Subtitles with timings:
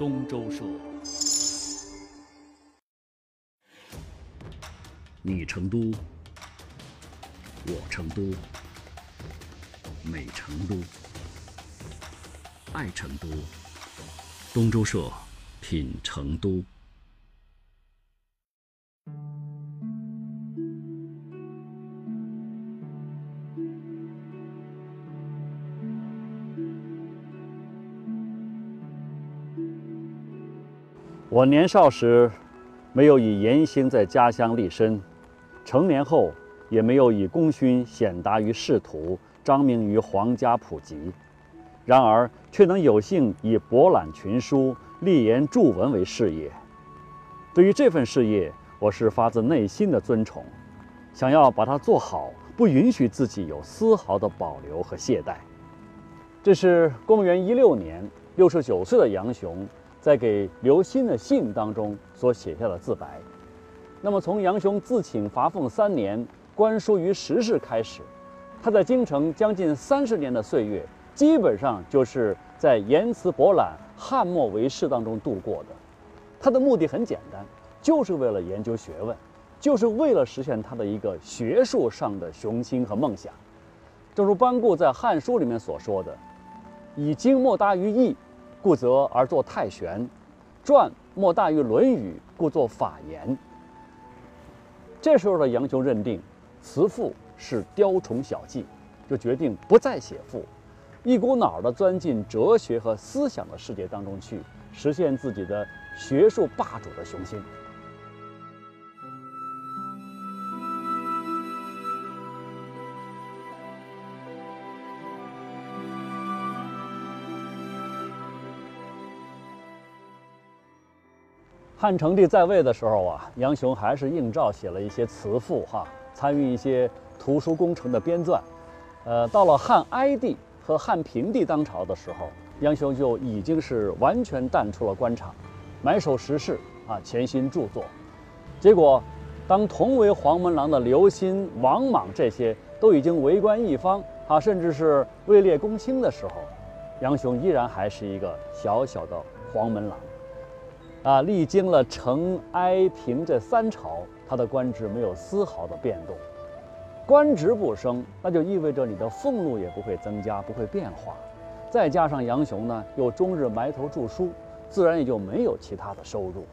[0.00, 0.64] 东周社。
[5.20, 5.92] 你成都，
[7.66, 8.34] 我成都，
[10.02, 10.82] 美成都，
[12.72, 13.28] 爱成都，
[14.54, 15.12] 东周社
[15.60, 16.64] 品成都。
[31.32, 32.28] 我年少时，
[32.92, 34.98] 没有以言行在家乡立身；
[35.64, 36.32] 成年后，
[36.68, 41.12] 也没有以功勋显达于仕途，彰名于皇家普及。
[41.84, 46.50] 然而，却能有幸以博览群书、立言著文为事业。
[47.54, 50.44] 对于这份事业，我是发自内心的尊崇，
[51.14, 55.36] 想要把它做好，不允许自己有丝毫的保留和懈怠。
[56.42, 58.04] 这是公元一六年，
[58.34, 59.64] 六十九岁的杨雄。
[60.00, 63.20] 在给刘歆的信当中所写下的自白。
[64.00, 68.00] 那么，从杨雄自请伐凤三年，观书于时事开始，
[68.62, 70.82] 他在京城将近三十年的岁月，
[71.14, 75.68] 基本上就是在言辞博览、翰墨为事当中度过的。
[76.40, 77.44] 他的目的很简单，
[77.82, 79.14] 就是为了研究学问，
[79.60, 83.30] 就是为了实现他的一个学术上的雄心和梦想。
[84.14, 86.16] 正如班固在《汉书》里面所说的
[86.96, 88.16] ：“以经莫大于义。”
[88.62, 90.06] 故则而作太玄，
[90.62, 93.36] 传莫大于《论语》，故作法言。
[95.00, 96.20] 这时候的杨雄认定，
[96.60, 98.66] 辞赋是雕虫小技，
[99.08, 100.44] 就决定不再写赋，
[101.04, 104.40] 一股脑儿的钻进哲学和思想的世界当中去，
[104.72, 105.66] 实现自己的
[105.96, 107.42] 学术霸主的雄心。
[121.80, 125.82] 汉成帝在位的时候啊，杨雄还是应召写了一些词赋哈，
[126.12, 128.38] 参与一些图书工程的编撰。
[129.06, 132.28] 呃，到了汉哀帝和汉平帝当朝的时候，
[132.60, 135.34] 杨雄就已经是完全淡出了官场，
[135.80, 137.82] 埋首时事啊，潜心著作。
[138.60, 139.02] 结果，
[139.48, 146.32] 当同为黄门郎的刘歆、王莽这些都已经为官一方啊，甚至是位列公卿的时候，
[147.00, 149.16] 杨雄依然还是一个小小的
[149.54, 149.96] 黄门郎。
[151.02, 156.14] 啊，历经了成、哀、平这三朝，他的官职没有丝毫的变动。
[157.06, 161.14] 官职不升，那就意味着你的俸禄也不会增加，不会变化。
[161.70, 164.28] 再加上杨雄呢，又终日埋头著书，
[164.68, 166.44] 自然也就没有其他的收入。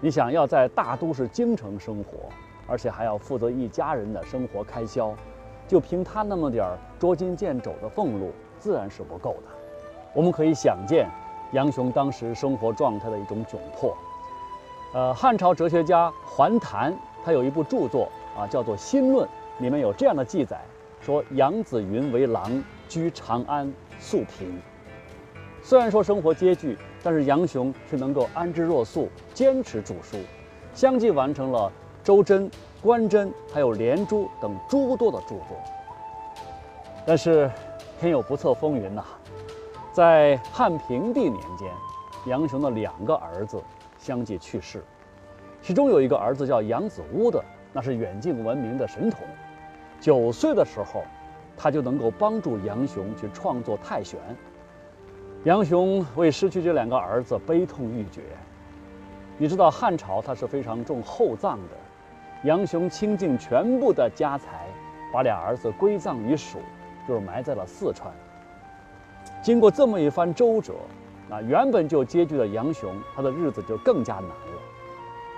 [0.00, 2.28] 你想要在大都市京城生活，
[2.66, 5.14] 而且还要负责一家人的生活开销，
[5.68, 9.48] 就凭他那么点儿捉襟见肘的俸禄，自然是不够的。
[10.12, 11.08] 我们可以想见。
[11.52, 13.96] 杨雄当时生活状态的一种窘迫，
[14.92, 16.94] 呃，汉朝哲学家桓谭
[17.24, 19.26] 他有一部著作啊，叫做《新论》，
[19.58, 20.60] 里面有这样的记载，
[21.00, 24.60] 说杨子云为郎，居长安，素贫。
[25.62, 30.18] 虽然说生活拮据，但是杨雄却能够安之若素，坚持著书，
[30.74, 31.60] 相继完成了
[32.06, 32.50] 《周真》
[32.82, 35.56] 《关真》还有《连珠》等诸多的著作。
[37.06, 37.50] 但是
[37.98, 39.02] 天有不测风云呐。
[39.98, 41.68] 在汉平帝年间，
[42.26, 43.60] 杨雄的两个儿子
[43.98, 44.80] 相继去世，
[45.60, 49.26] 其中有一个儿子叫杨子乌的，那是远近闻名的神童。
[50.00, 51.02] 九岁的时候，
[51.56, 54.20] 他就能够帮助杨雄去创作《太玄》。
[55.42, 58.22] 杨雄为失去这两个儿子悲痛欲绝。
[59.36, 61.76] 你知道汉朝他是非常重厚葬的，
[62.44, 64.68] 杨雄倾尽全部的家财，
[65.12, 66.60] 把俩儿子归葬于蜀，
[67.08, 68.14] 就是埋在了四川。
[69.42, 70.74] 经过这么一番周折，
[71.28, 74.62] 那原本就拮据的杨雄，他的日子就更加难了。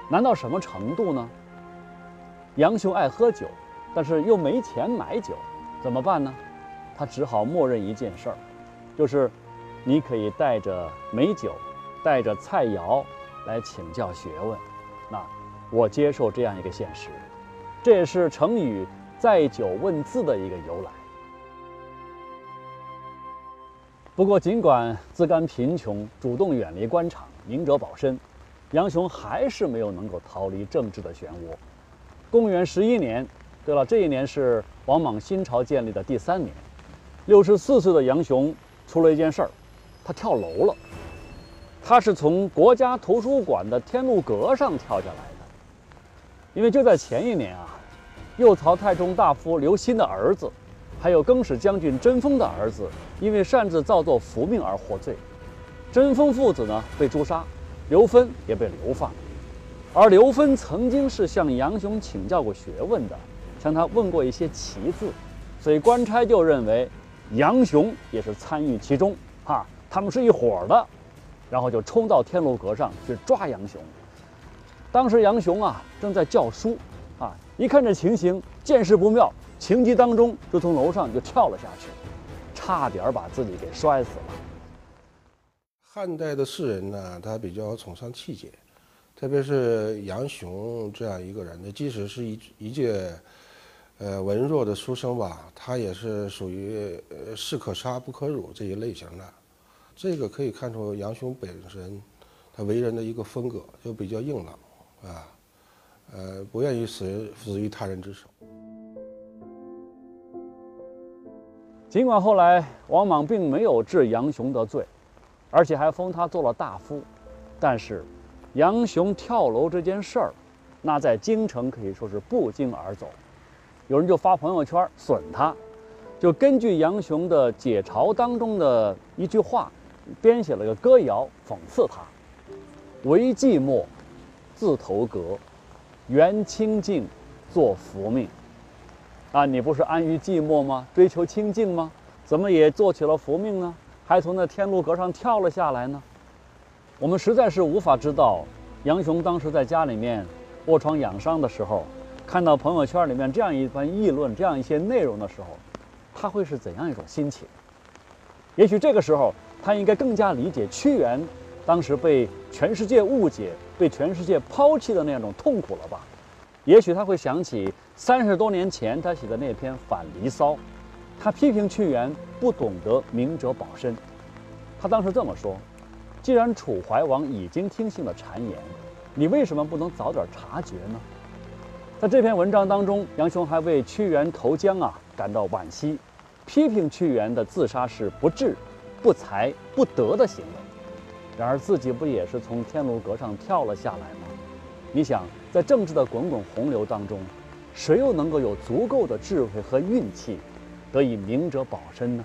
[0.09, 1.29] 难到什么程度呢？
[2.57, 3.47] 杨雄爱喝酒，
[3.95, 5.35] 但是又没钱买酒，
[5.81, 6.35] 怎么办呢？
[6.97, 8.37] 他只好默认一件事儿，
[8.97, 9.31] 就是
[9.85, 11.53] 你可以带着美酒，
[12.03, 13.05] 带着菜肴
[13.47, 14.59] 来请教学问。
[15.09, 15.23] 那
[15.71, 17.09] 我接受这样一个现实，
[17.83, 18.87] 这也是成语
[19.19, 20.91] “载酒问字”的一个由来。
[24.21, 28.21] 不过，尽管自甘贫穷，主动远离官场，明哲保身，
[28.73, 31.57] 杨雄还是没有能够逃离政治的漩涡。
[32.31, 33.27] 公元十一年，
[33.65, 36.53] 对了，这一年是王莽新朝建立的第三年。
[37.25, 38.55] 六十四岁的杨雄
[38.87, 39.51] 出了一件事儿，
[40.05, 40.77] 他跳楼了。
[41.83, 45.47] 他是从国家图书馆的天禄阁上跳下来的。
[46.53, 47.69] 因为就在前一年啊，
[48.37, 50.53] 右曹太中大夫刘歆的儿子。
[51.01, 52.87] 还有更始将军贞丰的儿子，
[53.21, 55.17] 因为擅自造作符命而获罪。
[55.91, 57.43] 贞丰父子呢被诛杀，
[57.89, 59.11] 刘芬也被流放。
[59.93, 63.17] 而刘芬曾经是向杨雄请教过学问的，
[63.61, 65.09] 向他问过一些奇字，
[65.61, 66.89] 所以官差就认为
[67.33, 70.87] 杨雄也是参与其中，哈，他们是一伙的，
[71.51, 73.81] 然后就冲到天禄阁上去抓杨雄。
[74.93, 76.77] 当时杨雄啊正在教书，
[77.19, 81.89] 啊，一看这情形，见势不妙，情急当中就从楼上就跳了下去，
[82.55, 84.33] 差点把自己给摔死了。
[85.83, 88.51] 汉代的士人呢，他比较崇尚气节。
[89.15, 93.15] 特别是杨雄这样一个人，呢，即使是一一介，
[93.99, 99.25] 呃文弱的书生吧，他也是属于呃士可杀不可辱这一类型的。
[99.95, 102.01] 这个可以看出杨雄本身
[102.57, 104.59] 他为人的一个风格，就比较硬朗，
[105.13, 105.29] 啊，
[106.15, 108.27] 呃不愿意死死于他人之手。
[111.91, 114.87] 尽管后来王莽并没有治杨雄的罪，
[115.51, 117.03] 而且还封他做了大夫，
[117.59, 118.05] 但是。
[118.55, 120.33] 杨雄跳楼这件事儿，
[120.83, 123.09] 那在京城可以说是不胫而走，
[123.87, 125.55] 有人就发朋友圈损他，
[126.19, 129.71] 就根据杨雄的解嘲当中的一句话，
[130.21, 132.01] 编写了个歌谣讽刺他
[133.09, 133.85] ：“唯寂寞，
[134.57, 135.39] 自投阁，
[136.09, 137.07] 缘清净，
[137.51, 138.29] 做福命。”
[139.33, 140.85] 啊，你不是安于寂寞吗？
[140.93, 141.89] 追求清净吗？
[142.25, 143.73] 怎么也做起了佛命呢？
[144.05, 146.03] 还从那天禄阁上跳了下来呢？
[146.99, 148.45] 我们实在是无法知道，
[148.83, 150.27] 杨雄当时在家里面
[150.67, 151.85] 卧床养伤的时候，
[152.27, 155.47] 看到朋友圈里面这样一番议论、这样一些内容的时候，
[156.13, 157.47] 他会是怎样一种心情？
[158.57, 161.21] 也许这个时候，他应该更加理解屈原
[161.65, 166.01] 当时被全世界误解、被全世界抛弃的那种痛苦了吧？
[166.65, 170.53] 也许他会想起三十多年前他写的那篇《反离骚》，
[171.21, 172.11] 他批评屈原
[172.41, 173.95] 不懂得明哲保身。
[174.81, 175.55] 他当时这么说。
[176.23, 178.59] 既然楚怀王已经听信了谗言，
[179.15, 180.99] 你为什么不能早点察觉呢？
[181.99, 185.99] 在这篇文章当中，杨雄还为屈原投江啊感到惋惜，
[186.47, 188.57] 批评屈原的自杀是不智、
[189.03, 191.39] 不才、不德的行为。
[191.39, 194.27] 然而自己不也是从天禄阁上跳了下来吗？
[194.91, 197.19] 你想，在政治的滚滚洪流当中，
[197.75, 200.39] 谁又能够有足够的智慧和运气，
[200.93, 202.25] 得以明哲保身呢？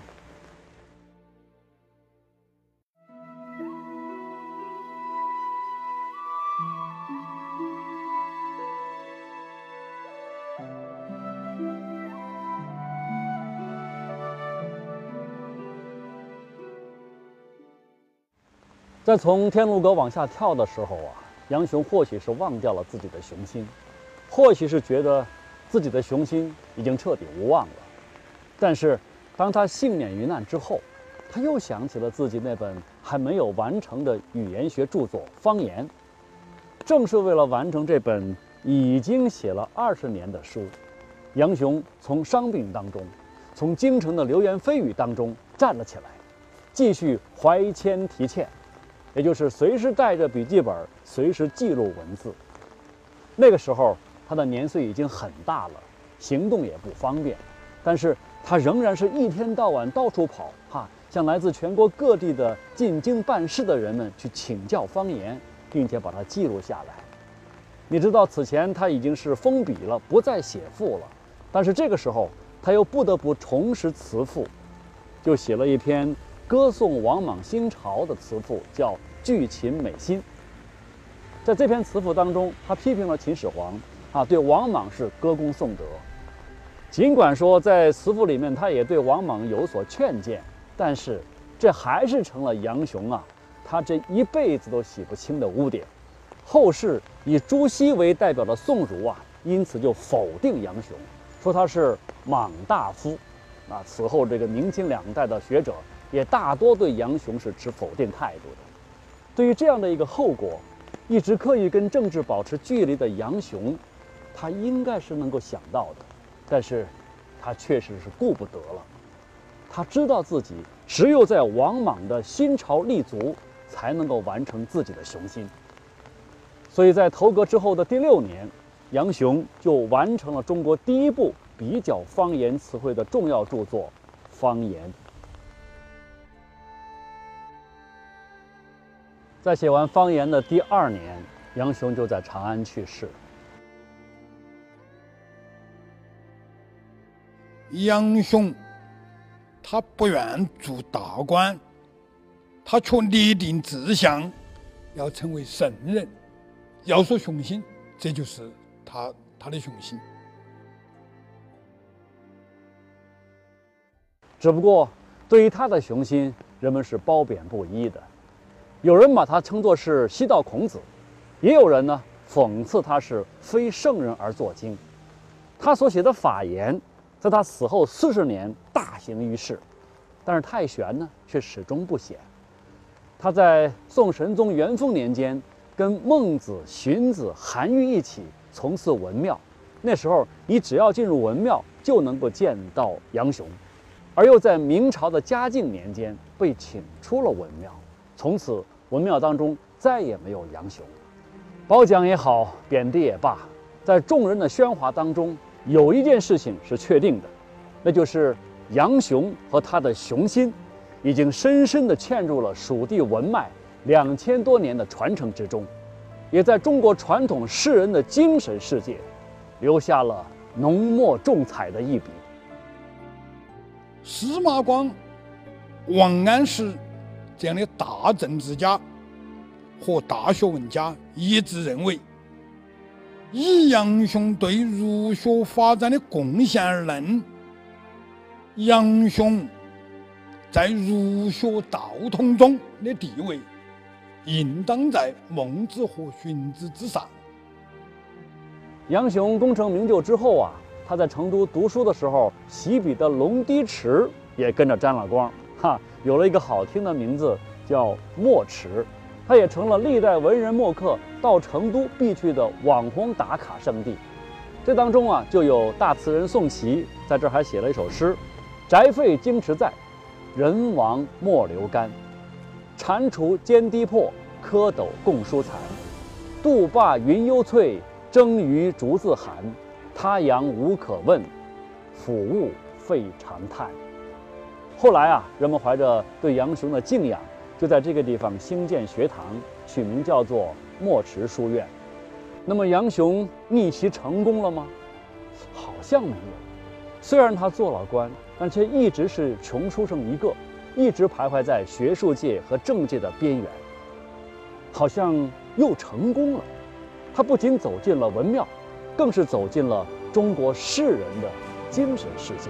[19.04, 21.14] 在从天禄阁往下跳的时候啊，
[21.50, 23.68] 杨雄或许是忘掉了自己的雄心，
[24.30, 25.25] 或许是觉得
[25.69, 27.74] 自己的雄心已经彻底无望了。
[28.60, 29.00] 但是，
[29.36, 30.80] 当他幸免于难之后，
[31.31, 35.86] 他又想起了自己那本还没有完成的语言学著作《方言》。
[36.86, 40.66] 正是为了完成这本已经写了二十年的书，
[41.33, 43.01] 杨雄从伤病当中，
[43.54, 46.04] 从京城的流言蜚语当中站了起来，
[46.72, 48.48] 继续怀谦提欠。
[49.13, 52.33] 也就是随时带着笔记本，随时记录文字。
[53.36, 55.74] 那个时候，他的年岁已经很大了，
[56.19, 57.36] 行动也不方便，
[57.83, 65.39] 但是他仍然是一天到晚到处跑，哈，向来自全国各地的进京办事的人们去请教方言，
[65.72, 66.94] 并且把它记录下来。
[67.88, 71.08] 你知道，此前他已经是封笔了，不再写赋了，
[71.51, 72.29] 但是这个时候
[72.62, 74.48] 他又不得不重拾词赋，
[75.24, 76.15] 就写了一篇。
[76.48, 78.91] 歌颂王莽新朝的词赋叫
[79.24, 80.20] 《巨秦美心》。
[81.44, 83.74] 在这篇词赋当中，他批评了秦始皇，
[84.15, 85.84] 啊，对王莽是歌功颂德。
[86.89, 90.41] 尽管说在词赋里面，他也对王莽有所劝谏，
[90.77, 91.19] 但是
[91.60, 93.22] 这还是成了杨雄啊，
[93.65, 95.84] 他这一辈子都洗不清的污点。
[96.45, 100.95] 后世以朱熹为代表的宋儒啊，因此就否定杨雄，
[101.43, 103.17] 说他是莽大夫。
[103.69, 105.74] 啊，此后这个明清两代的学者。
[106.12, 108.57] 也大多对杨雄是持否定态度的。
[109.36, 110.57] 对于这样的一个后果，
[111.10, 113.75] 一直刻意跟政治保持距离的杨雄，
[114.36, 116.06] 他应该是能够想到的，
[116.48, 116.86] 但是，
[117.42, 118.84] 他确实是顾不得了。
[119.72, 123.36] 他知道自己只有在王莽的新朝立足，
[123.68, 125.50] 才能够完成自己的雄心。
[126.70, 128.48] 所以在投阁之后的第六年，
[128.92, 133.84] 杨雄就完成了中国第一部比较方言词汇的重要著作
[134.30, 134.88] 《方言》。
[139.42, 141.22] 在写完方言的第二年，
[141.56, 143.08] 杨雄就在长安去世。
[147.84, 148.53] 杨雄，
[149.62, 151.60] 他不愿做大官，
[152.63, 154.32] 他却立定志向，
[154.94, 156.08] 要成为圣人。
[156.86, 157.62] 要说雄心，
[157.98, 158.50] 这就是
[158.86, 160.00] 他他的雄心。
[164.39, 164.88] 只不过，
[165.27, 168.01] 对于他的雄心，人们是褒贬不一的。
[168.84, 170.79] 有人把他称作是西道孔子，
[171.41, 174.77] 也有人呢讽刺他是非圣人而作经。
[175.60, 176.79] 他所写的法言，
[177.25, 179.60] 在他死后四十年大行于世，
[180.24, 182.20] 但是太玄呢却始终不显。
[183.17, 185.41] 他在宋神宗元丰年间，
[185.75, 189.39] 跟孟子、荀子、韩愈一起从事文庙。
[189.82, 193.48] 那时候，你只要进入文庙，就能够见到杨雄。
[194.13, 197.72] 而又在明朝的嘉靖年间被请出了文庙，
[198.15, 200.86] 从此文庙当中再也没有杨雄。
[201.67, 203.39] 褒奖也好，贬低也罢，
[203.84, 205.36] 在众人的喧哗当中，
[205.67, 207.27] 有一件事情是确定的，
[207.81, 208.36] 那就是
[208.72, 210.53] 杨雄和他的雄心，
[211.01, 213.50] 已经深深地嵌入了蜀地文脉
[213.86, 215.65] 两千多年的传承之中，
[216.31, 218.98] 也在中国传统士人的精神世界，
[219.60, 222.05] 留下了浓墨重彩的一笔。
[224.03, 224.89] 司马光、
[225.88, 226.72] 王安石
[227.38, 228.79] 这样的大政治家
[229.81, 232.00] 和大学问家一致认为，
[233.38, 237.22] 以杨雄对儒学发展的贡献而论，
[238.56, 239.46] 杨雄
[240.50, 243.38] 在儒学道统中的地位，
[244.24, 247.04] 应当在孟子和荀子之上。
[248.88, 250.54] 杨雄功成名就之后啊。
[250.88, 258.86] 他在成都读书的时候，洗笔的龙堤池也跟着沾了光，哈，有了一个好听的名字叫墨池，
[259.27, 263.96] 它也成了历代文人墨客到成都必去的网红打卡圣地。
[264.65, 268.15] 这当中啊，就有大词人宋琦在这儿还写了一首诗
[268.67, 269.72] ：“宅废经池在，
[270.36, 271.89] 人亡莫留干。
[272.77, 274.12] 蟾蜍兼堤破，
[274.44, 275.55] 蝌蚪共书残。
[276.44, 277.79] 杜罢云幽翠，
[278.12, 279.34] 蒸鱼竹自寒。”
[279.98, 281.24] 他阳无可问，
[281.96, 283.70] 抚物费长叹。
[284.77, 287.17] 后来啊，人们怀着对杨雄的敬仰，
[287.58, 289.24] 就在这个地方兴建学堂，
[289.66, 291.68] 取名叫做墨池书院。
[292.46, 294.68] 那么杨雄逆袭成功了吗？
[295.54, 296.16] 好像没有。
[297.02, 300.34] 虽然他做了官，但却一直是穷书生一个，
[300.76, 303.46] 一直徘徊在学术界和政界的边缘。
[304.72, 305.14] 好像
[305.56, 306.42] 又成功了。
[307.14, 308.48] 他不仅走进了文庙。
[308.98, 311.30] 更是走进了中国士人的
[311.70, 312.50] 精神世界。